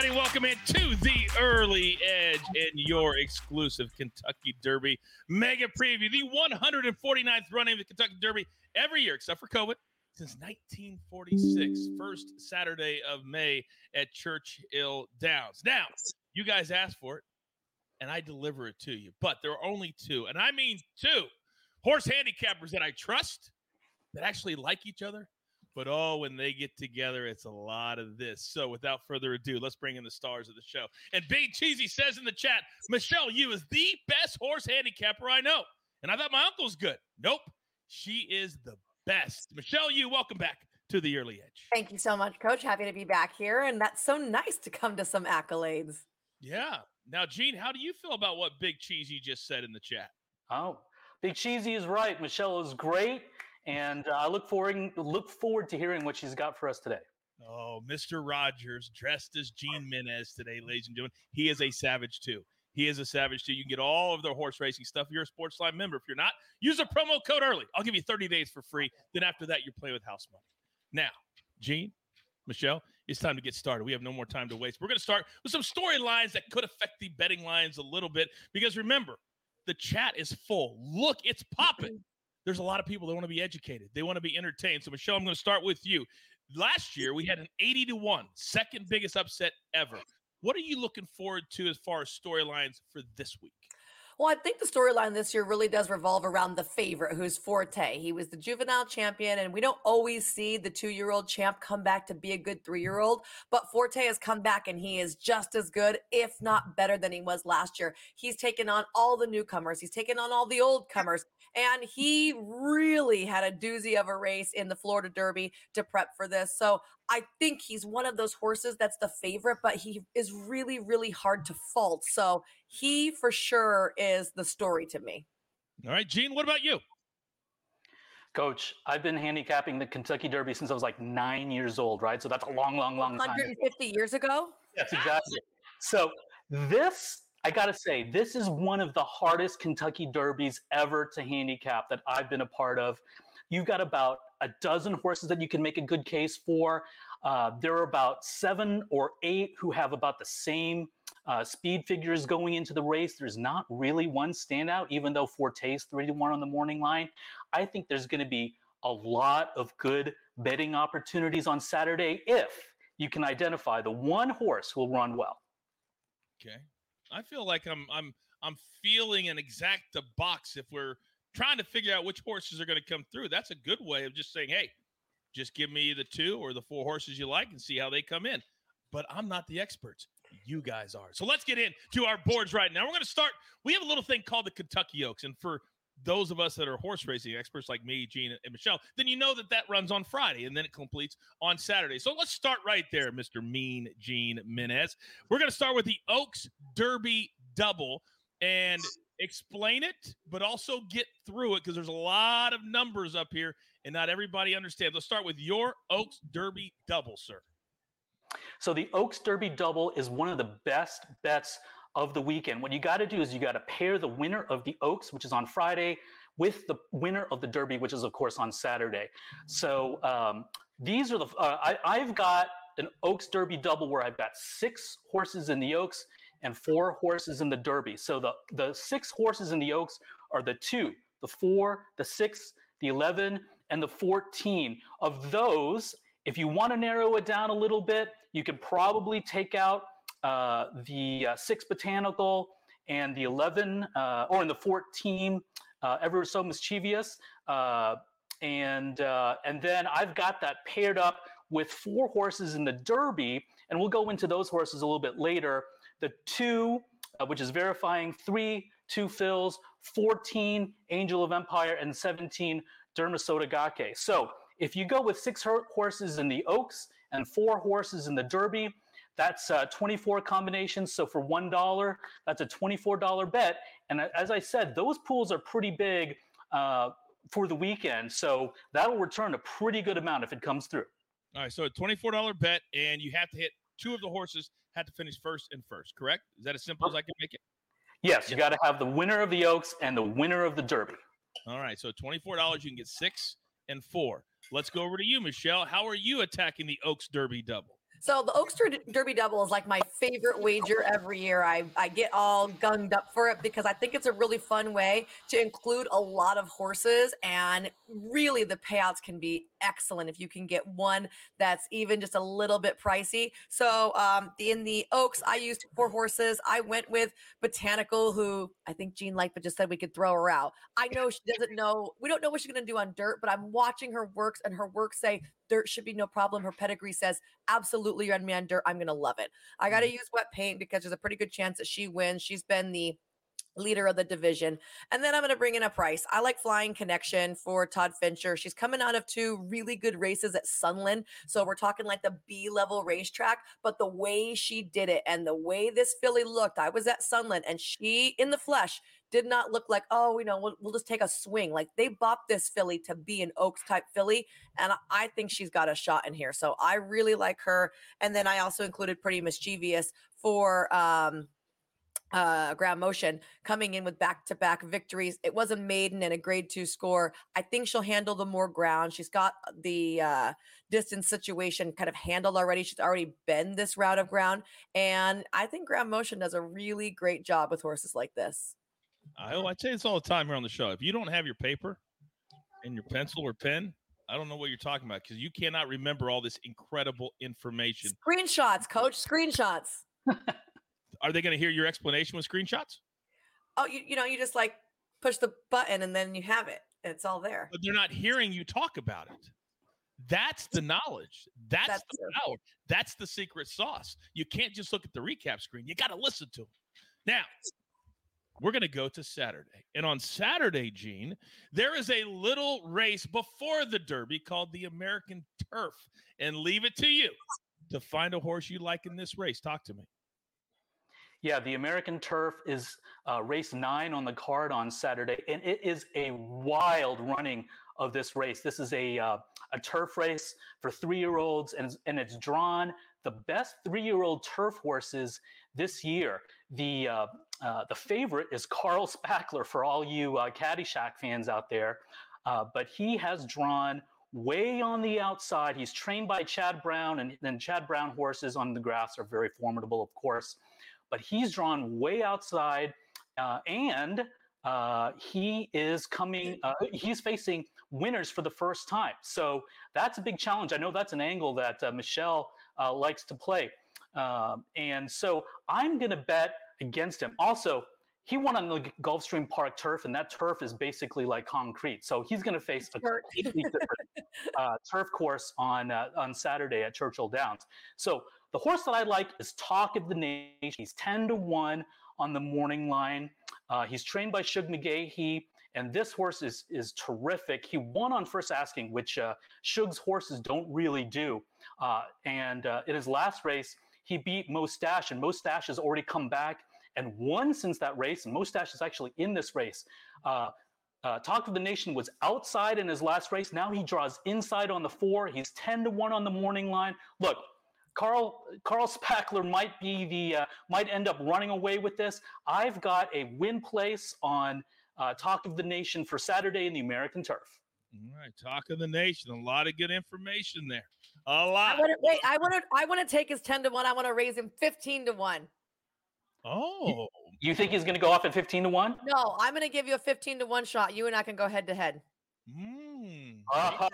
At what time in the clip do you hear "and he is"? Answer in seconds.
104.68-105.14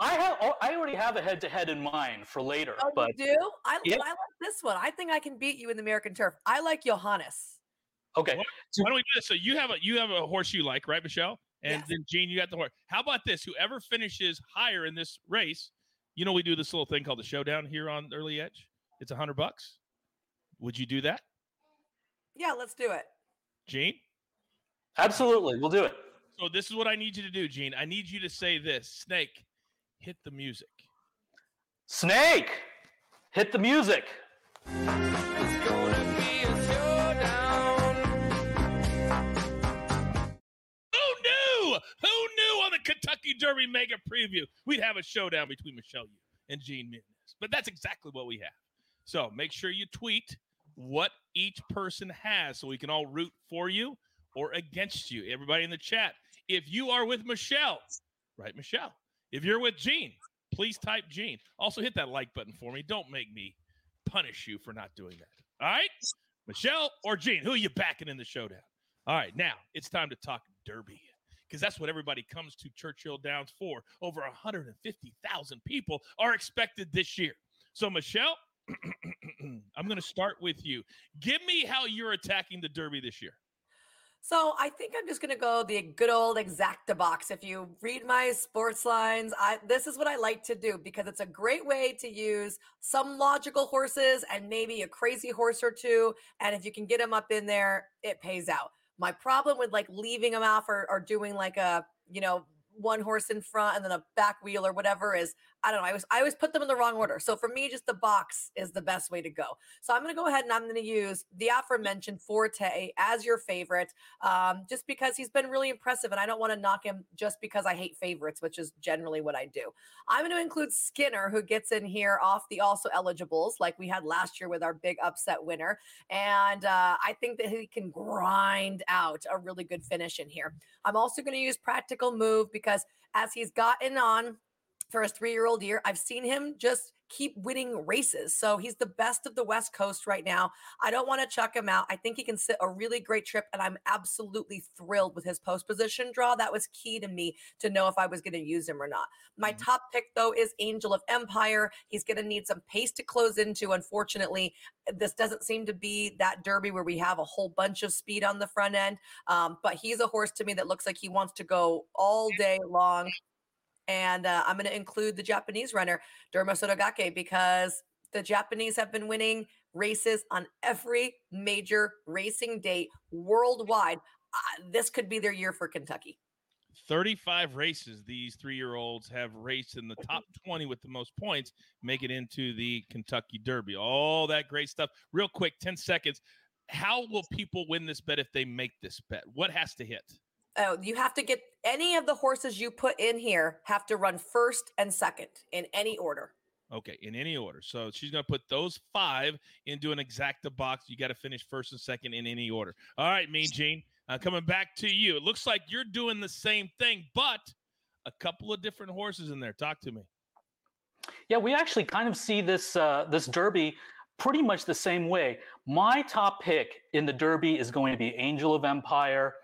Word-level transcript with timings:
I 0.00 0.14
have. 0.14 0.38
Oh, 0.42 0.54
I 0.60 0.74
already 0.74 0.96
have 0.96 1.14
a 1.14 1.22
head 1.22 1.40
to 1.42 1.48
head 1.48 1.68
in 1.68 1.80
mind 1.80 2.26
for 2.26 2.42
later. 2.42 2.74
Oh, 2.82 2.90
but 2.96 3.16
you 3.16 3.26
do? 3.26 3.50
I, 3.64 3.78
I 3.86 3.96
like 3.96 4.16
this 4.40 4.56
one. 4.62 4.76
I 4.76 4.90
think 4.90 5.12
I 5.12 5.20
can 5.20 5.38
beat 5.38 5.58
you 5.58 5.70
in 5.70 5.76
the 5.76 5.82
American 5.82 6.14
Turf. 6.14 6.34
I 6.46 6.60
like 6.60 6.82
Johannes. 6.82 7.60
Okay. 8.16 8.36
Why, 8.36 8.42
why 8.78 8.84
don't 8.86 8.94
we 8.94 9.02
do 9.02 9.06
this? 9.14 9.28
So 9.28 9.34
you 9.34 9.56
have 9.56 9.70
a 9.70 9.76
you 9.80 10.00
have 10.00 10.10
a 10.10 10.26
horse 10.26 10.52
you 10.52 10.64
like, 10.64 10.88
right, 10.88 11.02
Michelle? 11.02 11.38
And 11.62 11.74
yes. 11.74 11.84
then 11.88 12.04
Gene, 12.10 12.28
you 12.28 12.40
got 12.40 12.50
the 12.50 12.56
horse. 12.56 12.72
How 12.88 13.00
about 13.00 13.20
this? 13.24 13.44
Whoever 13.44 13.78
finishes 13.78 14.40
higher 14.52 14.84
in 14.86 14.96
this 14.96 15.20
race 15.28 15.70
you 16.14 16.24
know, 16.24 16.32
we 16.32 16.42
do 16.42 16.56
this 16.56 16.72
little 16.72 16.86
thing 16.86 17.04
called 17.04 17.18
the 17.18 17.24
showdown 17.24 17.66
here 17.66 17.88
on 17.88 18.10
Early 18.12 18.40
Edge. 18.40 18.68
It's 19.00 19.10
a 19.10 19.16
hundred 19.16 19.36
bucks. 19.36 19.78
Would 20.60 20.78
you 20.78 20.86
do 20.86 21.00
that? 21.02 21.20
Yeah, 22.36 22.52
let's 22.56 22.74
do 22.74 22.90
it. 22.90 23.04
Gene? 23.66 23.94
Absolutely. 24.98 25.58
We'll 25.58 25.70
do 25.70 25.84
it. 25.84 25.94
So 26.38 26.48
this 26.52 26.70
is 26.70 26.76
what 26.76 26.86
I 26.86 26.96
need 26.96 27.16
you 27.16 27.22
to 27.22 27.30
do, 27.30 27.48
Gene. 27.48 27.74
I 27.78 27.84
need 27.84 28.08
you 28.08 28.20
to 28.20 28.28
say 28.28 28.58
this. 28.58 28.88
Snake, 28.88 29.44
hit 29.98 30.16
the 30.24 30.30
music. 30.30 30.68
Snake, 31.86 32.50
hit 33.32 33.52
the 33.52 33.58
music. 33.58 34.04
Kentucky 43.22 43.38
Derby 43.38 43.66
Mega 43.66 43.96
Preview 44.10 44.44
we'd 44.66 44.80
have 44.80 44.96
a 44.96 45.02
showdown 45.02 45.48
between 45.48 45.76
Michelle 45.76 46.04
Yu 46.04 46.18
and 46.48 46.60
Gene 46.60 46.90
Menez? 46.92 47.34
But 47.40 47.50
that's 47.50 47.68
exactly 47.68 48.10
what 48.12 48.26
we 48.26 48.38
have. 48.38 48.52
So 49.04 49.30
make 49.34 49.52
sure 49.52 49.70
you 49.70 49.86
tweet 49.92 50.36
what 50.74 51.10
each 51.34 51.58
person 51.70 52.12
has 52.22 52.60
so 52.60 52.68
we 52.68 52.78
can 52.78 52.90
all 52.90 53.06
root 53.06 53.32
for 53.48 53.68
you 53.68 53.96
or 54.34 54.52
against 54.52 55.10
you. 55.10 55.30
Everybody 55.32 55.64
in 55.64 55.70
the 55.70 55.78
chat, 55.78 56.14
if 56.48 56.64
you 56.66 56.90
are 56.90 57.04
with 57.04 57.24
Michelle, 57.24 57.78
write 58.38 58.56
Michelle. 58.56 58.92
If 59.32 59.44
you're 59.44 59.60
with 59.60 59.76
Gene, 59.76 60.12
please 60.54 60.78
type 60.78 61.04
Gene. 61.10 61.38
Also 61.58 61.80
hit 61.80 61.94
that 61.96 62.08
like 62.08 62.32
button 62.34 62.54
for 62.58 62.72
me. 62.72 62.82
Don't 62.86 63.10
make 63.10 63.32
me 63.32 63.54
punish 64.06 64.46
you 64.46 64.58
for 64.58 64.72
not 64.72 64.90
doing 64.96 65.16
that. 65.18 65.64
All 65.64 65.70
right, 65.70 65.88
Michelle 66.46 66.90
or 67.04 67.16
Gene, 67.16 67.42
who 67.42 67.52
are 67.52 67.56
you 67.56 67.70
backing 67.70 68.08
in 68.08 68.16
the 68.16 68.24
showdown? 68.24 68.58
All 69.06 69.14
right, 69.14 69.34
now 69.36 69.54
it's 69.74 69.88
time 69.88 70.10
to 70.10 70.16
talk 70.16 70.42
Derby 70.66 71.00
because 71.52 71.60
that's 71.60 71.78
what 71.78 71.90
everybody 71.90 72.22
comes 72.22 72.56
to 72.56 72.70
Churchill 72.74 73.18
Downs 73.18 73.52
for. 73.58 73.82
Over 74.00 74.22
150,000 74.22 75.64
people 75.66 76.00
are 76.18 76.32
expected 76.32 76.88
this 76.94 77.18
year. 77.18 77.34
So, 77.74 77.90
Michelle, 77.90 78.38
I'm 79.76 79.86
going 79.86 79.96
to 79.96 80.02
start 80.02 80.36
with 80.40 80.64
you. 80.64 80.82
Give 81.20 81.44
me 81.46 81.66
how 81.66 81.84
you're 81.84 82.12
attacking 82.12 82.62
the 82.62 82.70
Derby 82.70 83.00
this 83.00 83.20
year. 83.20 83.32
So 84.24 84.54
I 84.58 84.70
think 84.70 84.94
I'm 84.96 85.06
just 85.06 85.20
going 85.20 85.34
to 85.34 85.38
go 85.38 85.64
the 85.66 85.82
good 85.82 86.08
old 86.08 86.36
exacta 86.36 86.96
box. 86.96 87.30
If 87.32 87.42
you 87.42 87.68
read 87.82 88.06
my 88.06 88.32
sports 88.32 88.86
lines, 88.86 89.34
I, 89.38 89.58
this 89.66 89.88
is 89.88 89.98
what 89.98 90.06
I 90.06 90.16
like 90.16 90.44
to 90.44 90.54
do 90.54 90.78
because 90.82 91.08
it's 91.08 91.18
a 91.20 91.26
great 91.26 91.66
way 91.66 91.98
to 92.00 92.08
use 92.08 92.56
some 92.80 93.18
logical 93.18 93.66
horses 93.66 94.24
and 94.32 94.48
maybe 94.48 94.82
a 94.82 94.88
crazy 94.88 95.30
horse 95.32 95.62
or 95.62 95.72
two. 95.72 96.14
And 96.40 96.54
if 96.54 96.64
you 96.64 96.70
can 96.70 96.86
get 96.86 97.00
them 97.00 97.12
up 97.12 97.32
in 97.32 97.46
there, 97.46 97.88
it 98.04 98.20
pays 98.22 98.48
out. 98.48 98.70
My 98.98 99.12
problem 99.12 99.58
with 99.58 99.72
like 99.72 99.86
leaving 99.88 100.32
them 100.32 100.42
off 100.42 100.68
or, 100.68 100.86
or 100.88 101.00
doing 101.00 101.34
like 101.34 101.56
a, 101.56 101.84
you 102.10 102.20
know, 102.20 102.44
one 102.74 103.00
horse 103.00 103.30
in 103.30 103.40
front 103.42 103.76
and 103.76 103.84
then 103.84 103.92
a 103.92 104.02
back 104.16 104.42
wheel 104.42 104.66
or 104.66 104.72
whatever 104.72 105.14
is 105.14 105.34
I 105.64 105.70
don't 105.70 105.82
know. 105.82 105.88
I 105.88 105.92
was 105.92 106.04
I 106.10 106.18
always 106.18 106.34
put 106.34 106.52
them 106.52 106.62
in 106.62 106.68
the 106.68 106.76
wrong 106.76 106.94
order. 106.94 107.18
So 107.20 107.36
for 107.36 107.48
me, 107.48 107.68
just 107.68 107.86
the 107.86 107.94
box 107.94 108.50
is 108.56 108.72
the 108.72 108.82
best 108.82 109.10
way 109.10 109.22
to 109.22 109.30
go. 109.30 109.44
So 109.80 109.94
I'm 109.94 110.02
going 110.02 110.14
to 110.14 110.18
go 110.18 110.26
ahead 110.26 110.44
and 110.44 110.52
I'm 110.52 110.62
going 110.62 110.74
to 110.74 110.84
use 110.84 111.24
the 111.36 111.50
aforementioned 111.56 112.20
Forte 112.20 112.90
as 112.98 113.24
your 113.24 113.38
favorite, 113.38 113.92
um, 114.22 114.64
just 114.68 114.86
because 114.86 115.16
he's 115.16 115.30
been 115.30 115.48
really 115.48 115.70
impressive, 115.70 116.10
and 116.10 116.20
I 116.20 116.26
don't 116.26 116.40
want 116.40 116.52
to 116.52 116.58
knock 116.58 116.84
him 116.84 117.04
just 117.14 117.40
because 117.40 117.64
I 117.64 117.74
hate 117.74 117.96
favorites, 117.96 118.42
which 118.42 118.58
is 118.58 118.72
generally 118.80 119.20
what 119.20 119.36
I 119.36 119.46
do. 119.46 119.72
I'm 120.08 120.22
going 120.22 120.32
to 120.32 120.40
include 120.40 120.72
Skinner, 120.72 121.28
who 121.30 121.42
gets 121.42 121.70
in 121.70 121.84
here 121.84 122.18
off 122.22 122.44
the 122.50 122.60
also 122.60 122.88
eligibles, 122.92 123.56
like 123.60 123.78
we 123.78 123.88
had 123.88 124.04
last 124.04 124.40
year 124.40 124.48
with 124.48 124.62
our 124.62 124.74
big 124.74 124.96
upset 125.02 125.42
winner, 125.44 125.78
and 126.10 126.64
uh, 126.64 126.96
I 127.02 127.16
think 127.20 127.38
that 127.38 127.48
he 127.48 127.66
can 127.66 127.90
grind 127.90 128.82
out 128.88 129.24
a 129.30 129.38
really 129.38 129.64
good 129.64 129.84
finish 129.84 130.18
in 130.18 130.28
here. 130.28 130.54
I'm 130.84 130.96
also 130.96 131.22
going 131.22 131.34
to 131.34 131.40
use 131.40 131.56
Practical 131.56 132.16
Move 132.16 132.50
because 132.52 132.84
as 133.14 133.32
he's 133.32 133.50
gotten 133.50 133.96
on 133.96 134.36
for 134.92 135.02
his 135.02 135.12
three 135.12 135.32
year 135.32 135.46
old 135.46 135.62
year. 135.62 135.80
I've 135.84 135.98
seen 135.98 136.24
him 136.24 136.54
just 136.58 136.92
keep 137.12 137.36
winning 137.36 137.84
races. 137.86 138.34
So 138.34 138.56
he's 138.56 138.76
the 138.76 138.86
best 138.86 139.26
of 139.26 139.34
the 139.34 139.44
West 139.44 139.74
Coast 139.74 140.06
right 140.06 140.24
now. 140.24 140.50
I 140.82 140.90
don't 140.90 141.06
want 141.06 141.20
to 141.20 141.34
chuck 141.34 141.54
him 141.54 141.68
out. 141.68 141.84
I 141.90 141.96
think 141.96 142.16
he 142.16 142.24
can 142.24 142.38
sit 142.38 142.56
a 142.60 142.68
really 142.68 143.00
great 143.00 143.26
trip, 143.26 143.44
and 143.52 143.60
I'm 143.60 143.76
absolutely 143.86 144.64
thrilled 144.76 145.14
with 145.14 145.24
his 145.24 145.38
post 145.38 145.68
position 145.68 146.10
draw. 146.14 146.34
That 146.34 146.52
was 146.52 146.68
key 146.68 146.98
to 147.00 147.08
me 147.08 147.36
to 147.60 147.68
know 147.68 147.86
if 147.88 147.94
I 147.98 148.06
was 148.06 148.22
going 148.22 148.32
to 148.32 148.40
use 148.40 148.68
him 148.68 148.80
or 148.80 148.88
not. 148.88 149.08
My 149.36 149.50
mm-hmm. 149.50 149.62
top 149.62 149.82
pick, 149.92 150.14
though, 150.16 150.32
is 150.32 150.54
Angel 150.58 150.94
of 150.94 151.02
Empire. 151.08 151.70
He's 151.88 152.04
going 152.04 152.16
to 152.16 152.22
need 152.22 152.46
some 152.46 152.62
pace 152.70 152.92
to 152.92 153.02
close 153.02 153.36
into. 153.36 153.72
Unfortunately, 153.72 154.54
this 154.94 155.12
doesn't 155.12 155.44
seem 155.44 155.66
to 155.66 155.74
be 155.74 156.16
that 156.18 156.42
derby 156.44 156.70
where 156.70 156.84
we 156.84 156.96
have 156.98 157.18
a 157.18 157.24
whole 157.24 157.50
bunch 157.50 157.82
of 157.82 157.92
speed 157.92 158.24
on 158.24 158.38
the 158.38 158.46
front 158.46 158.74
end. 158.74 158.96
Um, 159.26 159.58
but 159.62 159.74
he's 159.74 160.00
a 160.00 160.06
horse 160.06 160.30
to 160.32 160.44
me 160.44 160.54
that 160.54 160.66
looks 160.66 160.86
like 160.86 160.96
he 160.98 161.10
wants 161.10 161.34
to 161.34 161.44
go 161.44 161.84
all 161.94 162.30
day 162.38 162.58
long 162.66 163.10
and 163.88 164.26
uh, 164.26 164.42
I'm 164.46 164.56
going 164.56 164.66
to 164.66 164.76
include 164.76 165.16
the 165.16 165.22
Japanese 165.22 165.74
runner, 165.74 166.00
Derma 166.34 166.52
Sotogake, 166.52 167.14
because 167.14 167.82
the 168.12 168.22
Japanese 168.22 168.76
have 168.76 168.92
been 168.92 169.08
winning 169.08 169.46
races 169.74 170.24
on 170.30 170.46
every 170.62 171.14
major 171.30 171.94
racing 172.06 172.60
date 172.60 172.88
worldwide. 173.10 173.98
Uh, 174.34 174.64
this 174.70 174.90
could 174.90 175.08
be 175.08 175.18
their 175.18 175.32
year 175.32 175.52
for 175.52 175.68
Kentucky. 175.68 176.18
35 176.88 177.54
races 177.54 178.02
these 178.06 178.36
three 178.36 178.56
year 178.56 178.74
olds 178.74 179.08
have 179.08 179.34
raced 179.34 179.76
in 179.76 179.88
the 179.88 179.96
top 180.08 180.24
20 180.44 180.66
with 180.66 180.80
the 180.82 180.88
most 180.88 181.12
points, 181.20 181.52
make 181.82 182.02
it 182.02 182.10
into 182.10 182.54
the 182.54 182.82
Kentucky 182.90 183.38
Derby. 183.38 183.76
All 183.76 184.26
that 184.28 184.48
great 184.48 184.68
stuff. 184.68 184.90
Real 185.12 185.28
quick, 185.28 185.54
10 185.60 185.76
seconds. 185.76 186.20
How 186.68 187.06
will 187.10 187.24
people 187.30 187.66
win 187.68 187.86
this 187.86 188.00
bet 188.00 188.18
if 188.18 188.32
they 188.32 188.44
make 188.44 188.72
this 188.80 189.00
bet? 189.10 189.24
What 189.34 189.50
has 189.50 189.74
to 189.76 189.84
hit? 189.84 190.02
Oh, 190.58 190.78
you 190.82 190.94
have 190.96 191.14
to 191.14 191.22
get 191.22 191.40
any 191.64 191.96
of 191.96 192.06
the 192.06 192.14
horses 192.14 192.60
you 192.60 192.70
put 192.70 192.98
in 192.98 193.18
here 193.18 193.58
have 193.64 193.86
to 193.86 193.96
run 193.96 194.18
first 194.18 194.72
and 194.78 194.92
second 194.92 195.28
in 195.52 195.66
any 195.72 195.96
order. 195.98 196.32
Okay, 196.72 196.98
in 197.02 197.14
any 197.14 197.36
order. 197.36 197.60
So 197.62 197.90
she's 197.92 198.10
going 198.10 198.24
to 198.24 198.30
put 198.30 198.42
those 198.48 198.80
five 198.92 199.38
into 199.66 199.92
an 199.92 199.98
exacta 199.98 200.54
box. 200.56 200.88
You 200.88 200.96
got 200.96 201.08
to 201.08 201.14
finish 201.14 201.46
first 201.46 201.72
and 201.72 201.80
second 201.80 202.14
in 202.14 202.26
any 202.26 202.50
order. 202.50 202.74
All 202.96 203.10
right, 203.10 203.30
Mean 203.30 203.48
Gene, 203.52 203.82
uh, 204.08 204.16
coming 204.16 204.44
back 204.44 204.74
to 204.76 204.88
you. 204.88 205.16
It 205.16 205.22
looks 205.22 205.46
like 205.46 205.62
you're 205.68 205.84
doing 205.84 206.18
the 206.18 206.28
same 206.28 206.70
thing, 206.78 207.04
but 207.14 207.40
a 208.06 208.10
couple 208.20 208.52
of 208.52 208.62
different 208.62 208.90
horses 208.90 209.30
in 209.30 209.38
there. 209.38 209.52
Talk 209.52 209.80
to 209.82 209.92
me. 209.92 210.02
Yeah, 211.28 211.38
we 211.38 211.52
actually 211.54 211.84
kind 211.84 212.08
of 212.08 212.16
see 212.16 212.40
this 212.40 212.74
uh, 212.76 213.06
this 213.10 213.26
Derby 213.26 213.76
pretty 214.18 214.40
much 214.40 214.64
the 214.64 214.74
same 214.74 215.08
way. 215.08 215.40
My 215.66 216.02
top 216.02 216.42
pick 216.42 216.82
in 216.92 217.04
the 217.04 217.12
Derby 217.12 217.58
is 217.58 217.70
going 217.70 217.92
to 217.92 217.98
be 217.98 218.14
Angel 218.16 218.54
of 218.54 218.64
Empire. 218.64 219.34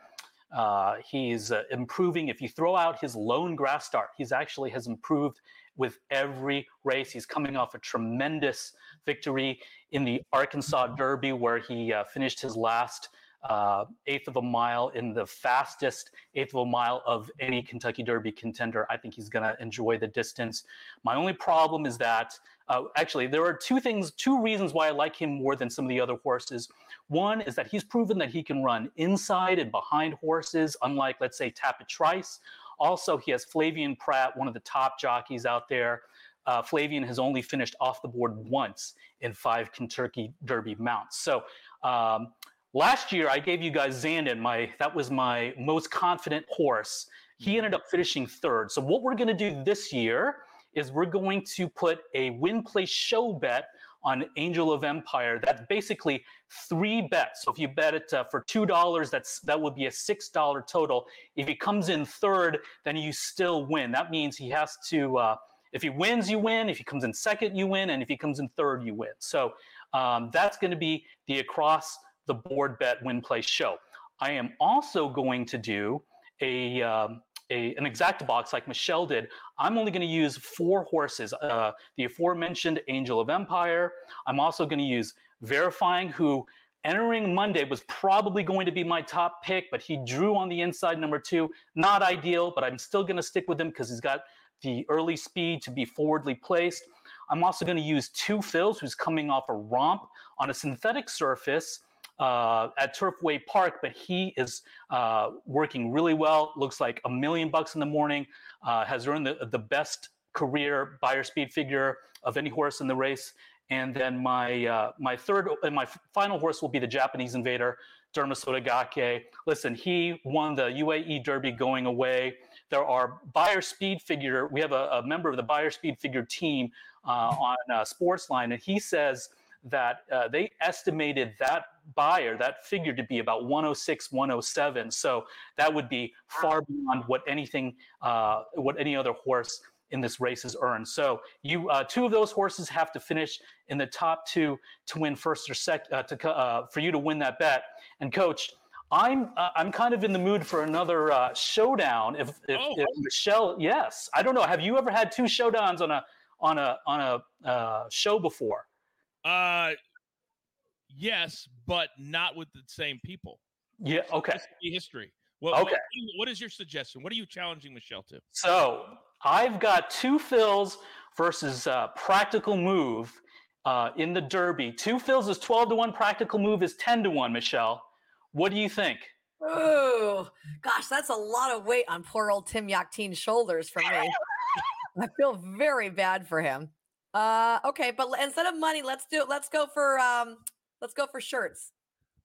Uh, 0.54 0.96
he's 1.08 1.52
uh, 1.52 1.62
improving. 1.70 2.28
If 2.28 2.40
you 2.40 2.48
throw 2.48 2.74
out 2.74 3.00
his 3.00 3.14
lone 3.14 3.54
grass 3.54 3.86
start, 3.86 4.08
he's 4.16 4.32
actually 4.32 4.70
has 4.70 4.86
improved 4.86 5.40
with 5.76 5.98
every 6.10 6.66
race. 6.84 7.10
He's 7.10 7.26
coming 7.26 7.56
off 7.56 7.74
a 7.74 7.78
tremendous 7.78 8.72
victory 9.04 9.60
in 9.92 10.04
the 10.04 10.22
Arkansas 10.32 10.88
Derby, 10.88 11.32
where 11.32 11.58
he 11.58 11.92
uh, 11.92 12.04
finished 12.04 12.40
his 12.40 12.56
last 12.56 13.10
uh, 13.44 13.84
eighth 14.06 14.28
of 14.28 14.36
a 14.36 14.42
mile 14.42 14.88
in 14.90 15.12
the 15.14 15.24
fastest 15.26 16.10
eighth 16.34 16.54
of 16.54 16.60
a 16.60 16.66
mile 16.66 17.02
of 17.06 17.30
any 17.40 17.62
Kentucky 17.62 18.02
Derby 18.02 18.32
contender. 18.32 18.86
I 18.90 18.96
think 18.96 19.14
he's 19.14 19.28
going 19.28 19.44
to 19.44 19.56
enjoy 19.60 19.98
the 19.98 20.08
distance. 20.08 20.64
My 21.04 21.14
only 21.14 21.32
problem 21.32 21.86
is 21.86 21.96
that 21.98 22.34
uh, 22.68 22.82
actually 22.96 23.26
there 23.26 23.44
are 23.44 23.54
two 23.54 23.80
things, 23.80 24.10
two 24.12 24.42
reasons 24.42 24.72
why 24.72 24.88
I 24.88 24.90
like 24.90 25.16
him 25.16 25.30
more 25.30 25.56
than 25.56 25.70
some 25.70 25.84
of 25.84 25.88
the 25.88 26.00
other 26.00 26.16
horses. 26.22 26.68
One 27.08 27.40
is 27.40 27.54
that 27.54 27.68
he's 27.68 27.84
proven 27.84 28.18
that 28.18 28.30
he 28.30 28.42
can 28.42 28.62
run 28.62 28.90
inside 28.96 29.58
and 29.58 29.70
behind 29.70 30.14
horses, 30.14 30.76
unlike, 30.82 31.16
let's 31.20 31.38
say, 31.38 31.50
Tapit 31.50 31.88
Trice. 31.88 32.40
Also, 32.78 33.16
he 33.16 33.30
has 33.30 33.44
Flavien 33.44 33.98
Prat, 33.98 34.36
one 34.36 34.46
of 34.46 34.54
the 34.54 34.60
top 34.60 35.00
jockeys 35.00 35.46
out 35.46 35.68
there. 35.68 36.02
Uh, 36.46 36.62
Flavien 36.62 37.06
has 37.06 37.18
only 37.18 37.42
finished 37.42 37.74
off 37.80 38.00
the 38.02 38.08
board 38.08 38.36
once 38.36 38.94
in 39.20 39.32
five 39.32 39.72
Kentucky 39.72 40.32
Derby 40.44 40.74
mounts. 40.78 41.18
So 41.18 41.42
um, 41.82 42.28
last 42.74 43.12
year, 43.12 43.28
I 43.28 43.38
gave 43.38 43.62
you 43.62 43.70
guys 43.70 44.02
Zandon. 44.02 44.38
My 44.38 44.70
that 44.78 44.94
was 44.94 45.10
my 45.10 45.54
most 45.58 45.90
confident 45.90 46.46
horse. 46.48 47.06
He 47.38 47.56
ended 47.56 47.74
up 47.74 47.82
finishing 47.90 48.26
third. 48.26 48.70
So 48.70 48.80
what 48.80 49.02
we're 49.02 49.14
going 49.14 49.28
to 49.28 49.34
do 49.34 49.62
this 49.64 49.92
year 49.92 50.38
is 50.74 50.90
we're 50.90 51.06
going 51.06 51.44
to 51.56 51.68
put 51.68 52.00
a 52.14 52.30
win 52.30 52.62
place 52.62 52.88
show 52.88 53.32
bet 53.32 53.66
on 54.04 54.24
Angel 54.36 54.72
of 54.72 54.84
Empire. 54.84 55.40
That's 55.42 55.62
basically 55.68 56.24
three 56.68 57.02
bets. 57.02 57.44
So 57.44 57.52
if 57.52 57.58
you 57.58 57.68
bet 57.68 57.94
it 57.94 58.12
uh, 58.12 58.24
for 58.24 58.40
two 58.46 58.66
dollars, 58.66 59.10
that's 59.10 59.40
that 59.40 59.60
would 59.60 59.74
be 59.74 59.86
a 59.86 59.92
six 59.92 60.28
dollar 60.28 60.64
total. 60.66 61.06
If 61.36 61.48
he 61.48 61.54
comes 61.54 61.88
in 61.88 62.04
third, 62.04 62.58
then 62.84 62.96
you 62.96 63.12
still 63.12 63.66
win. 63.66 63.92
That 63.92 64.10
means 64.10 64.36
he 64.36 64.48
has 64.50 64.76
to. 64.88 65.18
Uh, 65.18 65.36
if 65.72 65.82
he 65.82 65.90
wins, 65.90 66.30
you 66.30 66.38
win. 66.38 66.70
If 66.70 66.78
he 66.78 66.84
comes 66.84 67.04
in 67.04 67.12
second, 67.12 67.54
you 67.56 67.66
win, 67.66 67.90
and 67.90 68.02
if 68.02 68.08
he 68.08 68.16
comes 68.16 68.40
in 68.40 68.48
third, 68.56 68.82
you 68.82 68.94
win. 68.94 69.10
So 69.18 69.52
um, 69.92 70.30
that's 70.32 70.56
going 70.56 70.70
to 70.70 70.78
be 70.78 71.04
the 71.26 71.40
across 71.40 71.98
the 72.28 72.34
board 72.34 72.78
bet 72.78 73.02
win 73.02 73.20
place 73.20 73.46
show. 73.46 73.76
I 74.20 74.30
am 74.30 74.52
also 74.60 75.08
going 75.08 75.44
to 75.46 75.58
do 75.58 76.00
a 76.40 76.82
um, 76.82 77.22
a, 77.50 77.74
an 77.76 77.86
exact 77.86 78.26
box 78.26 78.52
like 78.52 78.68
Michelle 78.68 79.06
did, 79.06 79.28
I'm 79.58 79.78
only 79.78 79.90
going 79.90 80.02
to 80.02 80.06
use 80.06 80.36
four 80.36 80.84
horses. 80.84 81.32
Uh, 81.32 81.72
the 81.96 82.04
aforementioned 82.04 82.80
Angel 82.88 83.20
of 83.20 83.30
Empire. 83.30 83.92
I'm 84.26 84.38
also 84.38 84.66
going 84.66 84.78
to 84.78 84.84
use 84.84 85.14
Verifying, 85.42 86.08
who 86.08 86.44
entering 86.84 87.34
Monday 87.34 87.64
was 87.64 87.84
probably 87.88 88.42
going 88.42 88.66
to 88.66 88.72
be 88.72 88.82
my 88.82 89.00
top 89.00 89.42
pick, 89.44 89.70
but 89.70 89.80
he 89.80 89.98
drew 90.04 90.36
on 90.36 90.48
the 90.48 90.60
inside 90.60 90.98
number 90.98 91.18
two. 91.18 91.50
Not 91.74 92.02
ideal, 92.02 92.52
but 92.54 92.64
I'm 92.64 92.78
still 92.78 93.02
going 93.02 93.16
to 93.16 93.22
stick 93.22 93.44
with 93.48 93.60
him 93.60 93.68
because 93.68 93.88
he's 93.88 94.00
got 94.00 94.22
the 94.62 94.84
early 94.88 95.16
speed 95.16 95.62
to 95.62 95.70
be 95.70 95.84
forwardly 95.84 96.34
placed. 96.34 96.82
I'm 97.30 97.44
also 97.44 97.64
going 97.64 97.76
to 97.76 97.82
use 97.82 98.08
Two 98.08 98.42
Phil's, 98.42 98.78
who's 98.78 98.94
coming 98.94 99.30
off 99.30 99.44
a 99.48 99.54
romp 99.54 100.02
on 100.38 100.50
a 100.50 100.54
synthetic 100.54 101.08
surface 101.08 101.80
uh, 102.18 102.68
at 102.78 102.96
Turfway 102.96 103.44
Park, 103.46 103.78
but 103.82 103.92
he 103.92 104.34
is 104.36 104.62
uh, 104.90 105.30
working 105.46 105.92
really 105.92 106.14
well. 106.14 106.52
Looks 106.56 106.80
like 106.80 107.00
a 107.04 107.10
million 107.10 107.48
bucks 107.48 107.74
in 107.74 107.80
the 107.80 107.86
morning. 107.86 108.26
Uh, 108.66 108.84
has 108.84 109.06
earned 109.06 109.26
the, 109.26 109.38
the 109.52 109.58
best 109.58 110.08
career 110.32 110.98
Beyer 111.00 111.22
speed 111.22 111.52
figure 111.52 111.98
of 112.24 112.36
any 112.36 112.50
horse 112.50 112.80
in 112.80 112.86
the 112.86 112.96
race. 112.96 113.34
And 113.70 113.94
then 113.94 114.18
my 114.18 114.66
uh, 114.66 114.92
my 114.98 115.16
third 115.16 115.48
and 115.62 115.74
my 115.74 115.86
final 116.14 116.38
horse 116.38 116.62
will 116.62 116.70
be 116.70 116.78
the 116.78 116.86
Japanese 116.86 117.34
Invader, 117.34 117.76
Derma 118.14 118.32
Sotogake. 118.32 119.24
Listen, 119.46 119.74
he 119.74 120.20
won 120.24 120.54
the 120.54 120.64
UAE 120.64 121.22
Derby 121.22 121.52
going 121.52 121.86
away. 121.86 122.38
There 122.70 122.84
are 122.84 123.20
Beyer 123.34 123.60
speed 123.60 124.00
figure. 124.00 124.46
We 124.46 124.60
have 124.60 124.72
a, 124.72 124.88
a 124.92 125.06
member 125.06 125.28
of 125.28 125.36
the 125.36 125.42
Beyer 125.42 125.70
speed 125.70 125.98
figure 125.98 126.24
team 126.24 126.70
uh, 127.06 127.34
on 127.38 127.56
uh, 127.70 127.84
Sportsline, 127.84 128.52
and 128.52 128.62
he 128.62 128.78
says 128.78 129.28
that 129.70 130.00
uh, 130.12 130.28
they 130.28 130.50
estimated 130.60 131.34
that 131.40 131.64
Beyer, 131.94 132.36
that 132.38 132.66
figure 132.66 132.92
to 132.92 133.02
be 133.02 133.18
about 133.20 133.46
106, 133.46 134.12
107. 134.12 134.90
So 134.90 135.24
that 135.56 135.72
would 135.72 135.88
be 135.88 136.12
far 136.28 136.62
beyond 136.62 137.04
what 137.06 137.22
anything, 137.26 137.74
uh, 138.02 138.42
what 138.54 138.78
any 138.78 138.94
other 138.94 139.12
horse 139.12 139.60
in 139.90 140.00
this 140.00 140.20
race 140.20 140.44
is 140.44 140.56
earned. 140.60 140.86
So 140.86 141.20
you 141.42 141.70
uh, 141.70 141.84
two 141.84 142.04
of 142.04 142.12
those 142.12 142.30
horses 142.30 142.68
have 142.68 142.92
to 142.92 143.00
finish 143.00 143.38
in 143.68 143.78
the 143.78 143.86
top 143.86 144.26
two 144.26 144.58
to 144.86 144.98
win 144.98 145.16
first 145.16 145.48
or 145.48 145.54
second 145.54 145.94
uh, 145.94 146.02
to 146.02 146.30
uh, 146.30 146.66
for 146.66 146.80
you 146.80 146.92
to 146.92 146.98
win 146.98 147.18
that 147.20 147.38
bet. 147.38 147.62
And 148.00 148.12
coach, 148.12 148.50
I'm 148.92 149.30
uh, 149.36 149.48
I'm 149.56 149.72
kind 149.72 149.94
of 149.94 150.04
in 150.04 150.12
the 150.12 150.18
mood 150.18 150.46
for 150.46 150.62
another 150.64 151.10
uh, 151.10 151.32
showdown. 151.34 152.16
If, 152.16 152.28
if, 152.48 152.60
Oh. 152.60 152.74
if 152.76 152.86
Michelle, 152.98 153.56
yes, 153.58 154.10
I 154.14 154.22
don't 154.22 154.34
know. 154.34 154.42
Have 154.42 154.60
you 154.60 154.76
ever 154.78 154.90
had 154.90 155.10
two 155.10 155.24
showdowns 155.24 155.80
on 155.80 155.90
a 155.90 156.04
on 156.40 156.58
a 156.58 156.78
on 156.86 157.00
a 157.00 157.48
uh, 157.48 157.84
show 157.90 158.18
before? 158.18 158.67
Uh, 159.28 159.72
yes, 160.96 161.48
but 161.66 161.90
not 161.98 162.36
with 162.36 162.48
the 162.52 162.60
same 162.66 162.98
people. 163.04 163.40
Yeah. 163.78 164.00
Okay. 164.12 164.32
This 164.32 164.42
is 164.42 164.48
the 164.62 164.70
history. 164.70 165.12
What, 165.40 165.52
what- 165.52 165.62
Okay. 165.68 165.76
what 166.16 166.28
is 166.28 166.40
your 166.40 166.50
suggestion? 166.50 167.02
What 167.02 167.12
are 167.12 167.16
you 167.16 167.26
challenging 167.26 167.74
Michelle 167.74 168.02
to? 168.04 168.18
So 168.32 168.84
I've 169.24 169.60
got 169.60 169.90
Two 169.90 170.18
Phil's 170.18 170.78
versus 171.16 171.66
uh, 171.66 171.88
practical 171.88 172.56
move 172.56 173.12
uh, 173.64 173.90
in 173.96 174.12
the 174.12 174.20
Derby. 174.20 174.72
Two 174.72 174.98
Phil's 174.98 175.28
is 175.28 175.38
twelve 175.38 175.68
to 175.68 175.74
one. 175.74 175.92
Practical 175.92 176.38
move 176.38 176.62
is 176.62 176.74
ten 176.76 177.02
to 177.02 177.10
one. 177.10 177.32
Michelle, 177.32 177.82
what 178.32 178.50
do 178.50 178.58
you 178.58 178.68
think? 178.68 178.98
Ooh, 179.44 180.26
gosh, 180.62 180.86
that's 180.88 181.10
a 181.10 181.14
lot 181.14 181.52
of 181.52 181.64
weight 181.64 181.84
on 181.88 182.02
poor 182.02 182.30
old 182.30 182.46
Tim 182.48 182.66
Yakteen's 182.68 183.18
shoulders 183.18 183.68
for 183.68 183.80
me. 183.80 184.12
I 185.00 185.06
feel 185.16 185.34
very 185.56 185.90
bad 185.90 186.26
for 186.26 186.40
him. 186.40 186.70
Uh, 187.18 187.58
okay, 187.64 187.90
but 187.90 188.08
instead 188.22 188.46
of 188.46 188.56
money, 188.56 188.80
let's 188.80 189.04
do 189.10 189.20
it. 189.20 189.28
Let's 189.28 189.48
go 189.48 189.66
for 189.66 189.98
um, 189.98 190.36
let's 190.80 190.94
go 190.94 191.04
for 191.10 191.20
shirts. 191.20 191.72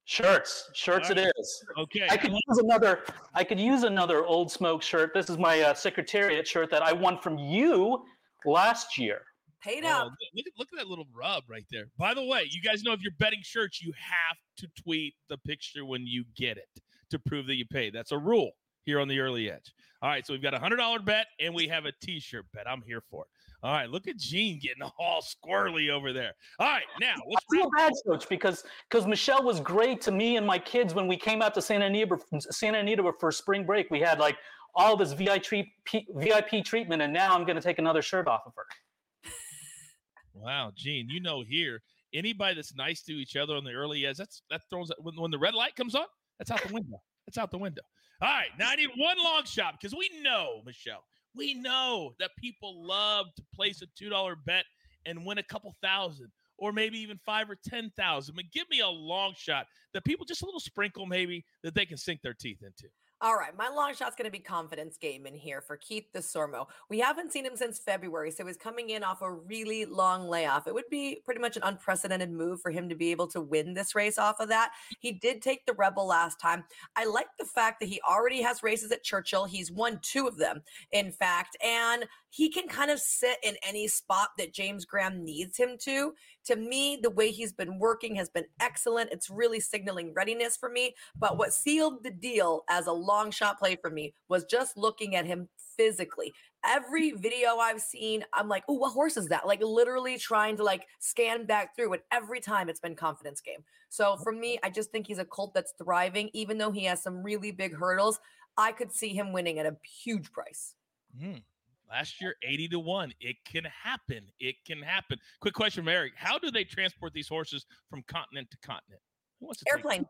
Shirts, 0.06 0.70
shirts. 0.76 1.10
It 1.10 1.18
Alright. 1.18 1.34
is. 1.40 1.66
Okay. 1.80 2.08
I 2.12 2.18
could 2.18 2.32
use 2.32 2.58
another. 2.60 3.00
I 3.34 3.44
could 3.44 3.60
use 3.60 3.84
another 3.84 4.24
old 4.26 4.52
smoke 4.52 4.84
shirt. 4.84 5.12
This 5.16 5.32
is 5.32 5.40
my 5.40 5.62
uh, 5.62 5.74
secretariat 5.74 6.48
shirt 6.48 6.70
that 6.70 6.84
I 6.84 6.94
won 6.94 7.18
from 7.18 7.40
you 7.40 8.04
last 8.46 8.98
year. 9.00 9.22
Paid 9.64 9.84
Oh, 9.86 9.90
up. 9.90 10.04
look, 10.06 10.14
look 10.36 10.46
at 10.46 10.54
look 10.60 10.68
at 10.74 10.78
that 10.78 10.88
little 10.88 11.08
rub 11.12 11.44
right 11.50 11.66
there. 11.72 11.86
By 11.98 12.14
the 12.14 12.24
way, 12.24 12.48
you 12.52 12.62
guys 12.62 12.84
know 12.84 12.92
if 12.94 13.02
you're 13.02 13.14
betting 13.18 13.40
shirts, 13.42 13.82
you 13.82 13.94
have 13.98 14.38
to 14.58 14.68
tweet 14.84 15.16
the 15.30 15.38
picture 15.40 15.86
when 15.86 16.06
you 16.06 16.24
get 16.38 16.58
it 16.58 16.70
to 17.10 17.18
prove 17.18 17.48
that 17.48 17.56
you 17.56 17.66
paid. 17.66 17.94
That's 17.96 18.12
a 18.12 18.18
rule 18.20 18.52
here 18.84 19.00
on 19.00 19.08
the 19.08 19.20
early 19.20 19.50
edge. 19.50 19.74
All 20.04 20.10
right, 20.10 20.28
so 20.28 20.34
we've 20.34 20.44
got 20.44 20.54
a 20.54 20.60
hundred 20.60 20.76
dollar 20.78 21.00
bet 21.00 21.28
and 21.40 21.56
we 21.56 21.68
have 21.70 21.86
a 21.86 21.94
t-shirt 22.04 22.46
bet. 22.54 22.68
I'm 22.70 22.82
here 22.86 23.02
for 23.10 23.24
it. 23.24 23.30
All 23.64 23.72
right, 23.72 23.90
look 23.90 24.10
at 24.10 24.18
Gene 24.18 24.60
getting 24.60 24.84
all 25.00 25.22
squirrely 25.22 25.90
over 25.90 26.12
there. 26.12 26.34
All 26.60 26.68
right, 26.68 26.84
now 27.00 27.14
I 27.16 27.56
feel 27.56 27.70
bad, 27.76 27.94
coach, 28.06 28.28
because 28.28 28.64
because 28.90 29.08
Michelle 29.08 29.44
was 29.44 29.60
great 29.60 30.02
to 30.02 30.12
me 30.12 30.38
and 30.38 30.46
my 30.46 30.60
kids 30.60 30.94
when 30.94 31.08
we 31.08 31.18
came 31.18 31.42
out 31.42 31.54
to 31.56 31.62
Santa 31.62 31.86
Anita 31.86 32.18
Santa 32.40 32.80
Anita 32.80 33.12
for 33.20 33.32
spring 33.32 33.66
break. 33.66 33.90
We 33.90 34.00
had 34.00 34.20
like 34.20 34.38
all 34.76 34.98
this 34.98 35.14
VIP 35.14 35.66
VIP 36.16 36.66
treatment, 36.66 37.02
and 37.02 37.14
now 37.14 37.34
I'm 37.34 37.46
going 37.46 37.56
to 37.56 37.62
take 37.62 37.80
another 37.80 38.02
shirt 38.02 38.28
off 38.28 38.42
of 38.46 38.54
her. 38.56 38.66
Wow, 40.34 40.72
Gene, 40.76 41.08
you 41.10 41.22
know 41.22 41.44
here, 41.48 41.82
anybody 42.14 42.56
that's 42.56 42.76
nice 42.76 43.02
to 43.04 43.14
each 43.14 43.38
other 43.38 43.56
on 43.56 43.64
the 43.64 43.72
early 43.72 44.06
edge, 44.06 44.18
that's 44.18 44.42
that 44.50 44.62
throws 44.70 44.92
when, 45.00 45.16
when 45.16 45.32
the 45.32 45.40
red 45.40 45.54
light 45.54 45.76
comes 45.76 45.96
on, 45.96 46.06
that's 46.38 46.52
out 46.52 46.62
the 46.68 46.74
window. 46.74 47.02
That's 47.26 47.38
out 47.38 47.52
the 47.52 47.58
window. 47.58 47.84
All 48.22 48.30
right, 48.30 48.50
now 48.60 48.70
I 48.70 48.76
need 48.76 48.90
one 48.98 49.18
long 49.24 49.46
shot 49.46 49.76
because 49.80 49.96
we 49.96 50.10
know, 50.22 50.62
Michelle, 50.66 51.04
we 51.36 51.54
know 51.54 52.14
that 52.20 52.32
people 52.38 52.86
love 52.86 53.28
to 53.36 53.44
place 53.56 53.82
a 53.82 53.88
two 53.98 54.10
dollar 54.10 54.36
bet 54.36 54.66
and 55.06 55.26
win 55.26 55.38
a 55.38 55.44
couple 55.44 55.74
thousand, 55.82 56.32
or 56.58 56.72
maybe 56.72 57.00
even 57.00 57.20
five 57.26 57.50
or 57.50 57.58
ten 57.68 57.92
thousand. 57.98 58.36
But 58.36 58.46
give 58.52 58.70
me 58.70 58.80
a 58.80 58.88
long 58.88 59.34
shot 59.36 59.68
that 59.94 60.06
people 60.06 60.26
just 60.26 60.42
a 60.42 60.46
little 60.46 60.60
sprinkle 60.60 61.06
maybe 61.06 61.46
that 61.64 61.76
they 61.76 61.86
can 61.86 61.98
sink 61.98 62.22
their 62.22 62.34
teeth 62.34 62.62
into. 62.62 62.88
All 63.24 63.36
right, 63.36 63.58
my 63.58 63.70
long 63.70 63.96
shot's 63.96 64.18
going 64.18 64.26
to 64.26 64.32
be 64.32 64.40
confidence 64.40 64.98
game 64.98 65.26
in 65.26 65.34
here 65.34 65.62
for 65.62 65.78
Keith 65.78 66.08
Desormeaux. 66.14 66.68
We 66.90 67.00
haven't 67.00 67.32
seen 67.32 67.46
him 67.46 67.56
since 67.56 67.80
February, 67.80 68.32
so 68.32 68.46
he's 68.46 68.58
coming 68.58 68.90
in 68.90 69.02
off 69.02 69.22
a 69.22 69.32
really 69.32 69.86
long 69.86 70.28
layoff. 70.28 70.68
It 70.68 70.74
would 70.74 70.90
be 70.92 71.22
pretty 71.24 71.40
much 71.40 71.56
an 71.56 71.64
unprecedented 71.64 72.34
move 72.34 72.60
for 72.60 72.70
him 72.70 72.90
to 72.90 72.96
be 72.96 73.12
able 73.12 73.28
to 73.28 73.40
win 73.40 73.76
this 73.76 73.96
race 73.96 74.18
off 74.18 74.42
of 74.42 74.50
that. 74.50 74.72
He 75.00 75.14
did 75.14 75.42
take 75.42 75.66
the 75.66 75.72
Rebel 75.72 76.06
last 76.06 76.38
time. 76.38 76.66
I 76.98 77.06
like 77.06 77.28
the 77.40 77.46
fact 77.46 77.80
that 77.80 77.88
he 77.88 78.02
already 78.02 78.42
has 78.42 78.62
races 78.62 78.92
at 78.92 79.04
Churchill. 79.04 79.46
He's 79.46 79.72
won 79.72 80.02
two 80.02 80.28
of 80.28 80.36
them, 80.38 80.62
in 80.92 81.10
fact, 81.14 81.56
and 81.64 82.04
he 82.30 82.50
can 82.50 82.68
kind 82.68 82.92
of 82.92 83.00
sit 83.00 83.38
in 83.42 83.56
any 83.66 83.88
spot 83.88 84.32
that 84.38 84.54
James 84.54 84.84
Graham 84.84 85.24
needs 85.24 85.56
him 85.56 85.78
to. 85.84 86.14
To 86.46 86.56
me, 86.56 87.00
the 87.02 87.10
way 87.10 87.32
he's 87.32 87.54
been 87.54 87.80
working 87.80 88.16
has 88.16 88.30
been 88.30 88.46
excellent. 88.60 89.12
It's 89.12 89.30
really 89.30 89.60
signaling 89.60 90.14
readiness 90.14 90.58
for 90.58 90.70
me. 90.70 90.96
But 91.18 91.38
what 91.38 91.54
sealed 91.54 92.04
the 92.04 92.12
deal 92.12 92.64
as 92.70 92.88
a 92.88 92.92
long 92.92 93.32
shot 93.32 93.60
play 93.60 93.76
for 93.76 93.90
me 93.90 94.14
was 94.30 94.46
just 94.46 94.78
looking 94.78 95.16
at 95.16 95.26
him 95.26 95.48
physically. 95.78 96.34
Every 96.66 97.12
video 97.12 97.58
I've 97.58 97.82
seen, 97.82 98.24
I'm 98.34 98.48
like, 98.48 98.64
oh, 98.70 98.76
what 98.76 98.92
horse 98.92 99.18
is 99.18 99.28
that? 99.28 99.48
Like 99.48 99.62
literally 99.62 100.18
trying 100.18 100.58
to 100.58 100.64
like 100.64 100.88
scan 101.00 101.46
back 101.46 101.76
through 101.76 101.94
it. 101.94 102.06
Every 102.12 102.40
time 102.40 102.70
it's 102.70 102.80
been 102.80 102.96
confidence 102.96 103.42
game. 103.42 103.64
So 103.90 104.18
for 104.18 104.32
me, 104.32 104.60
I 104.64 104.70
just 104.70 104.92
think 104.92 105.08
he's 105.08 105.20
a 105.20 105.26
colt 105.26 105.54
that's 105.54 105.74
thriving, 105.78 106.30
even 106.34 106.58
though 106.58 106.72
he 106.72 106.86
has 106.86 107.02
some 107.02 107.22
really 107.22 107.52
big 107.52 107.76
hurdles. 107.76 108.20
I 108.58 108.72
could 108.72 108.92
see 108.92 109.10
him 109.10 109.34
winning 109.34 109.60
at 109.60 109.66
a 109.66 109.78
huge 109.84 110.32
price. 110.32 110.76
Hmm. 111.20 111.38
Last 111.94 112.20
year, 112.20 112.36
80 112.42 112.70
to 112.70 112.80
1. 112.80 113.14
It 113.20 113.36
can 113.46 113.66
happen. 113.66 114.24
It 114.40 114.56
can 114.66 114.82
happen. 114.82 115.20
Quick 115.42 115.54
question, 115.54 115.86
Mary. 115.86 116.12
How 116.16 116.40
do 116.40 116.50
they 116.50 116.64
transport 116.64 117.14
these 117.14 117.28
horses 117.28 117.68
from 117.88 118.02
continent 118.08 118.50
to 118.50 118.58
continent? 118.66 119.02
Who 119.40 119.46
wants 119.46 119.60
to 119.60 119.66
take- 119.66 119.76
Airplane. 119.76 120.10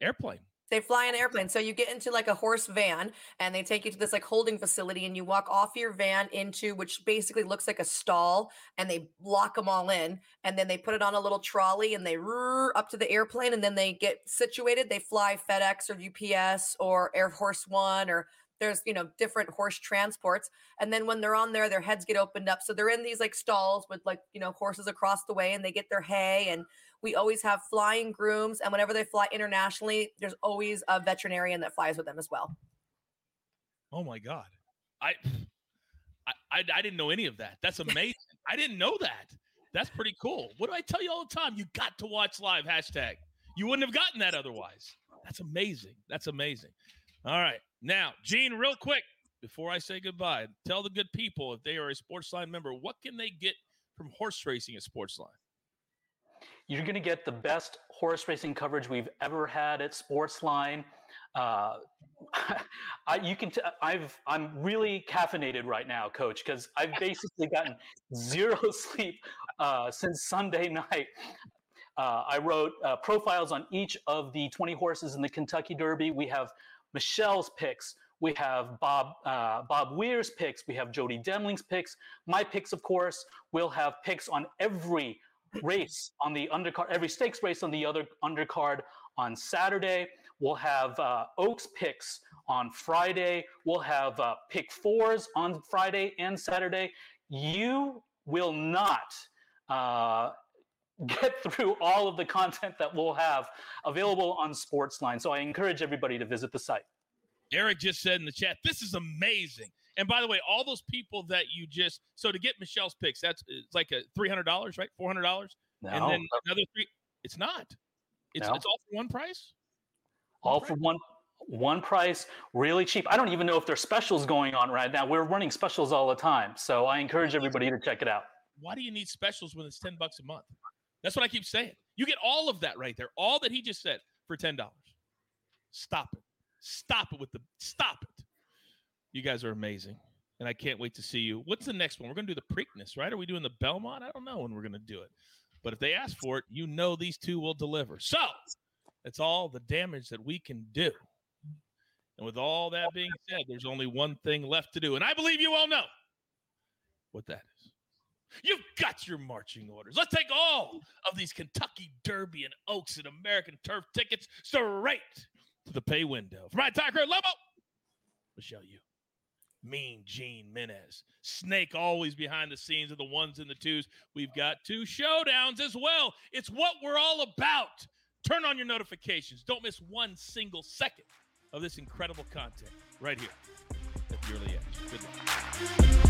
Airplane. 0.00 0.40
They 0.70 0.80
fly 0.80 1.06
an 1.06 1.16
airplane. 1.16 1.48
So 1.48 1.58
you 1.58 1.72
get 1.72 1.90
into 1.92 2.12
like 2.12 2.28
a 2.28 2.34
horse 2.34 2.68
van 2.68 3.12
and 3.40 3.52
they 3.52 3.64
take 3.64 3.84
you 3.84 3.90
to 3.90 3.98
this 3.98 4.12
like 4.12 4.24
holding 4.24 4.56
facility 4.56 5.04
and 5.04 5.16
you 5.16 5.24
walk 5.24 5.48
off 5.50 5.72
your 5.74 5.92
van 5.92 6.28
into 6.30 6.76
which 6.76 7.04
basically 7.04 7.42
looks 7.42 7.66
like 7.66 7.80
a 7.80 7.84
stall 7.84 8.52
and 8.78 8.88
they 8.88 9.10
lock 9.20 9.56
them 9.56 9.68
all 9.68 9.90
in 9.90 10.20
and 10.44 10.56
then 10.56 10.68
they 10.68 10.78
put 10.78 10.94
it 10.94 11.02
on 11.02 11.16
a 11.16 11.20
little 11.20 11.40
trolley 11.40 11.94
and 11.94 12.06
they 12.06 12.16
roar 12.16 12.72
up 12.78 12.88
to 12.90 12.96
the 12.96 13.10
airplane 13.10 13.52
and 13.52 13.64
then 13.64 13.74
they 13.74 13.94
get 13.94 14.20
situated. 14.26 14.88
They 14.88 15.00
fly 15.00 15.36
FedEx 15.50 15.90
or 15.90 15.96
UPS 16.00 16.76
or 16.78 17.10
Air 17.16 17.30
Force 17.30 17.66
One 17.66 18.08
or 18.08 18.28
there's 18.60 18.82
you 18.86 18.92
know 18.92 19.08
different 19.18 19.50
horse 19.50 19.78
transports 19.78 20.50
and 20.80 20.92
then 20.92 21.06
when 21.06 21.20
they're 21.20 21.34
on 21.34 21.52
there 21.52 21.68
their 21.68 21.80
heads 21.80 22.04
get 22.04 22.16
opened 22.16 22.48
up 22.48 22.60
so 22.62 22.72
they're 22.72 22.90
in 22.90 23.02
these 23.02 23.20
like 23.20 23.34
stalls 23.34 23.86
with 23.90 24.00
like 24.04 24.20
you 24.32 24.40
know 24.40 24.52
horses 24.52 24.86
across 24.86 25.24
the 25.24 25.34
way 25.34 25.52
and 25.54 25.64
they 25.64 25.72
get 25.72 25.88
their 25.90 26.00
hay 26.00 26.46
and 26.50 26.64
we 27.02 27.14
always 27.14 27.42
have 27.42 27.60
flying 27.70 28.12
grooms 28.12 28.60
and 28.60 28.70
whenever 28.70 28.92
they 28.92 29.04
fly 29.04 29.26
internationally 29.32 30.12
there's 30.20 30.34
always 30.42 30.84
a 30.88 31.00
veterinarian 31.00 31.60
that 31.60 31.74
flies 31.74 31.96
with 31.96 32.06
them 32.06 32.18
as 32.18 32.28
well 32.30 32.54
Oh 33.92 34.04
my 34.04 34.18
God. 34.18 34.46
I, 35.00 35.14
I 36.26 36.32
I 36.52 36.64
I 36.76 36.82
didn't 36.82 36.96
know 36.96 37.10
any 37.10 37.26
of 37.26 37.36
that. 37.38 37.58
That's 37.62 37.78
amazing. 37.80 38.14
I 38.46 38.56
didn't 38.56 38.78
know 38.78 38.96
that. 39.00 39.26
That's 39.72 39.90
pretty 39.90 40.14
cool. 40.20 40.54
What 40.58 40.68
do 40.68 40.74
I 40.74 40.80
tell 40.80 41.02
you 41.02 41.10
all 41.12 41.24
the 41.28 41.34
time? 41.34 41.54
You 41.56 41.64
got 41.74 41.96
to 41.98 42.06
watch 42.06 42.40
live 42.40 42.64
hashtag. 42.64 43.14
You 43.56 43.66
wouldn't 43.66 43.86
have 43.86 43.94
gotten 43.94 44.20
that 44.20 44.34
otherwise. 44.34 44.96
That's 45.24 45.40
amazing. 45.40 45.94
That's 46.08 46.26
amazing. 46.26 46.70
All 47.24 47.38
right. 47.40 47.60
Now, 47.82 48.12
Gene, 48.24 48.54
real 48.54 48.74
quick, 48.74 49.02
before 49.42 49.70
I 49.70 49.78
say 49.78 50.00
goodbye, 50.00 50.46
tell 50.66 50.82
the 50.82 50.90
good 50.90 51.08
people 51.14 51.52
if 51.52 51.62
they 51.62 51.76
are 51.76 51.90
a 51.90 51.94
Sportsline 51.94 52.48
member, 52.48 52.72
what 52.72 52.96
can 53.04 53.16
they 53.16 53.30
get 53.30 53.54
from 53.96 54.10
horse 54.16 54.44
racing 54.46 54.76
at 54.76 54.82
Sportsline? 54.82 55.26
You're 56.66 56.82
going 56.82 56.94
to 56.94 57.00
get 57.00 57.24
the 57.24 57.32
best 57.32 57.78
horse 57.90 58.26
racing 58.28 58.54
coverage 58.54 58.88
we've 58.88 59.08
ever 59.20 59.46
had 59.46 59.82
at 59.82 59.92
Sportsline. 59.92 60.84
Uh, 61.34 61.74
I, 63.06 63.16
you 63.22 63.34
can. 63.34 63.50
T- 63.50 63.60
I've. 63.82 64.16
I'm 64.26 64.52
really 64.56 65.04
caffeinated 65.08 65.64
right 65.64 65.88
now, 65.88 66.08
Coach, 66.08 66.44
because 66.44 66.68
I've 66.76 66.92
basically 67.00 67.48
gotten 67.48 67.74
zero 68.14 68.58
sleep 68.70 69.16
uh, 69.58 69.90
since 69.90 70.24
Sunday 70.28 70.68
night. 70.68 71.08
Uh, 71.98 72.22
I 72.28 72.38
wrote 72.38 72.72
uh, 72.84 72.96
profiles 72.96 73.52
on 73.52 73.66
each 73.72 73.96
of 74.06 74.32
the 74.32 74.48
20 74.50 74.72
horses 74.74 75.16
in 75.16 75.22
the 75.22 75.28
Kentucky 75.28 75.74
Derby. 75.74 76.10
We 76.12 76.26
have 76.28 76.50
Michelle's 76.94 77.50
picks. 77.58 77.94
We 78.20 78.34
have 78.34 78.78
Bob 78.80 79.14
uh, 79.24 79.62
Bob 79.68 79.96
Weir's 79.96 80.30
picks. 80.30 80.64
We 80.68 80.74
have 80.74 80.92
Jody 80.92 81.18
Demling's 81.24 81.62
picks. 81.62 81.96
My 82.26 82.44
picks, 82.44 82.72
of 82.72 82.82
course. 82.82 83.24
We'll 83.52 83.70
have 83.70 83.94
picks 84.04 84.28
on 84.28 84.46
every 84.58 85.18
race 85.62 86.12
on 86.20 86.32
the 86.32 86.48
undercard, 86.52 86.86
every 86.90 87.08
stakes 87.08 87.42
race 87.42 87.62
on 87.62 87.70
the 87.70 87.84
other 87.84 88.04
undercard 88.22 88.80
on 89.16 89.34
Saturday. 89.34 90.08
We'll 90.38 90.54
have 90.54 90.98
uh, 90.98 91.24
Oaks 91.38 91.68
picks 91.78 92.20
on 92.48 92.70
Friday. 92.72 93.44
We'll 93.64 93.80
have 93.80 94.18
uh, 94.20 94.34
pick 94.50 94.72
fours 94.72 95.28
on 95.36 95.60
Friday 95.70 96.14
and 96.18 96.38
Saturday. 96.38 96.92
You 97.28 98.02
will 98.26 98.52
not 98.52 99.12
uh, 99.68 100.30
get 101.06 101.32
through 101.42 101.76
all 101.80 102.08
of 102.08 102.16
the 102.16 102.24
content 102.24 102.74
that 102.78 102.94
we'll 102.94 103.14
have 103.14 103.48
available 103.84 104.32
on 104.34 104.52
Sportsline. 104.52 105.20
So 105.20 105.32
I 105.32 105.40
encourage 105.40 105.82
everybody 105.82 106.18
to 106.18 106.24
visit 106.24 106.52
the 106.52 106.58
site. 106.58 106.82
Eric 107.52 107.78
just 107.80 108.00
said 108.00 108.20
in 108.20 108.24
the 108.26 108.32
chat, 108.32 108.58
this 108.64 108.82
is 108.82 108.94
amazing. 108.94 109.70
And 109.96 110.06
by 110.06 110.20
the 110.20 110.28
way, 110.28 110.40
all 110.48 110.64
those 110.64 110.82
people 110.90 111.24
that 111.28 111.46
you 111.54 111.66
just 111.68 112.00
so 112.14 112.30
to 112.30 112.38
get 112.38 112.54
Michelle's 112.60 112.94
picks, 113.02 113.20
that's 113.20 113.42
it's 113.48 113.74
like 113.74 113.88
a 113.92 114.00
three 114.14 114.28
hundred 114.28 114.44
dollars, 114.44 114.78
right? 114.78 114.88
Four 114.96 115.08
hundred 115.08 115.22
dollars, 115.22 115.56
and 115.82 116.02
then 116.10 116.26
another 116.46 116.62
three. 116.74 116.86
It's 117.24 117.36
not. 117.36 117.66
It's 118.34 118.46
No. 118.46 118.54
it's 118.54 118.64
all 118.64 118.78
for 118.88 118.96
one 118.96 119.08
price. 119.08 119.52
all 120.42 120.60
for 120.60 120.74
one 120.74 120.96
one 121.48 121.82
price, 121.82 122.26
really 122.52 122.84
cheap. 122.84 123.06
I 123.10 123.16
don't 123.16 123.28
even 123.28 123.46
know 123.46 123.56
if 123.56 123.66
there's 123.66 123.80
specials 123.80 124.24
going 124.26 124.54
on 124.54 124.70
right 124.70 124.92
now. 124.92 125.06
We're 125.06 125.24
running 125.24 125.50
specials 125.50 125.90
all 125.92 126.06
the 126.08 126.14
time. 126.14 126.52
So 126.56 126.86
I 126.86 126.98
encourage 126.98 127.34
everybody 127.34 127.68
to 127.68 127.78
check 127.80 128.02
it 128.02 128.08
out. 128.08 128.22
Why 128.60 128.74
do 128.74 128.82
you 128.82 128.92
need 128.92 129.08
specials 129.08 129.56
when 129.56 129.66
it's 129.66 129.78
10 129.78 129.96
bucks 129.98 130.20
a 130.20 130.24
month? 130.24 130.44
That's 131.02 131.16
what 131.16 131.24
I 131.24 131.28
keep 131.28 131.44
saying. 131.44 131.72
You 131.96 132.06
get 132.06 132.18
all 132.22 132.48
of 132.48 132.60
that 132.60 132.78
right 132.78 132.96
there. 132.96 133.10
All 133.16 133.38
that 133.40 133.52
he 133.52 133.62
just 133.62 133.82
said 133.82 134.00
for 134.26 134.36
$10. 134.36 134.58
Stop 135.72 136.08
it. 136.12 136.22
Stop 136.60 137.12
it 137.12 137.20
with 137.20 137.32
the 137.32 137.40
stop 137.58 137.98
it. 138.02 138.24
You 139.12 139.22
guys 139.22 139.44
are 139.44 139.50
amazing. 139.50 139.96
And 140.38 140.48
I 140.48 140.52
can't 140.52 140.80
wait 140.80 140.94
to 140.94 141.02
see 141.02 141.18
you. 141.18 141.42
What's 141.44 141.66
the 141.66 141.72
next 141.72 142.00
one? 142.00 142.08
We're 142.08 142.14
going 142.14 142.26
to 142.26 142.34
do 142.34 142.40
the 142.40 142.54
Preakness, 142.54 142.96
right? 142.96 143.12
Are 143.12 143.16
we 143.16 143.26
doing 143.26 143.42
the 143.42 143.50
Belmont? 143.60 144.02
I 144.02 144.10
don't 144.14 144.24
know 144.24 144.38
when 144.38 144.54
we're 144.54 144.62
going 144.62 144.72
to 144.72 144.78
do 144.78 145.02
it. 145.02 145.10
But 145.62 145.74
if 145.74 145.78
they 145.78 145.92
ask 145.92 146.16
for 146.18 146.38
it, 146.38 146.44
you 146.50 146.66
know 146.66 146.96
these 146.96 147.18
two 147.18 147.38
will 147.40 147.52
deliver. 147.52 147.98
So 147.98 148.18
it's 149.04 149.20
all 149.20 149.48
the 149.48 149.60
damage 149.60 150.08
that 150.08 150.24
we 150.24 150.38
can 150.38 150.64
do. 150.72 150.90
And 152.16 152.24
with 152.26 152.38
all 152.38 152.70
that 152.70 152.88
being 152.94 153.10
said, 153.28 153.40
there's 153.48 153.66
only 153.66 153.86
one 153.86 154.16
thing 154.24 154.42
left 154.42 154.74
to 154.74 154.80
do. 154.80 154.94
And 154.94 155.04
I 155.04 155.14
believe 155.14 155.40
you 155.40 155.54
all 155.54 155.68
know 155.68 155.84
what 157.12 157.26
that 157.26 157.42
is. 157.58 157.69
You've 158.42 158.64
got 158.78 159.06
your 159.06 159.18
marching 159.18 159.68
orders. 159.70 159.94
Let's 159.96 160.14
take 160.14 160.30
all 160.32 160.80
of 161.10 161.16
these 161.16 161.32
Kentucky 161.32 161.92
Derby 162.04 162.44
and 162.44 162.54
Oaks 162.68 162.98
and 162.98 163.06
American 163.06 163.58
Turf 163.64 163.84
tickets 163.94 164.28
straight 164.42 165.00
to 165.66 165.72
the 165.72 165.82
pay 165.82 166.04
window. 166.04 166.48
For 166.50 166.58
my 166.58 166.70
crew, 166.70 167.02
Lobo, 167.02 167.28
Michelle, 168.36 168.64
Yu. 168.64 168.78
Mean 169.62 170.02
Gene 170.06 170.46
Menez. 170.54 171.02
Snake 171.22 171.74
always 171.74 172.14
behind 172.14 172.50
the 172.50 172.56
scenes 172.56 172.90
of 172.90 172.98
the 172.98 173.04
ones 173.04 173.38
and 173.38 173.50
the 173.50 173.54
twos. 173.54 173.86
We've 174.14 174.34
got 174.34 174.56
two 174.64 174.82
showdowns 174.82 175.60
as 175.60 175.76
well. 175.76 176.14
It's 176.32 176.48
what 176.48 176.76
we're 176.82 176.98
all 176.98 177.22
about. 177.22 177.86
Turn 178.26 178.44
on 178.44 178.56
your 178.56 178.66
notifications. 178.66 179.42
Don't 179.42 179.62
miss 179.62 179.80
one 179.88 180.16
single 180.16 180.62
second 180.62 181.04
of 181.52 181.62
this 181.62 181.78
incredible 181.78 182.24
content 182.32 182.70
right 183.00 183.20
here 183.20 183.28
at 184.10 184.22
the 184.22 184.34
early 184.34 184.56
edge. 184.56 184.90
Good 184.90 185.02
luck. 185.02 186.09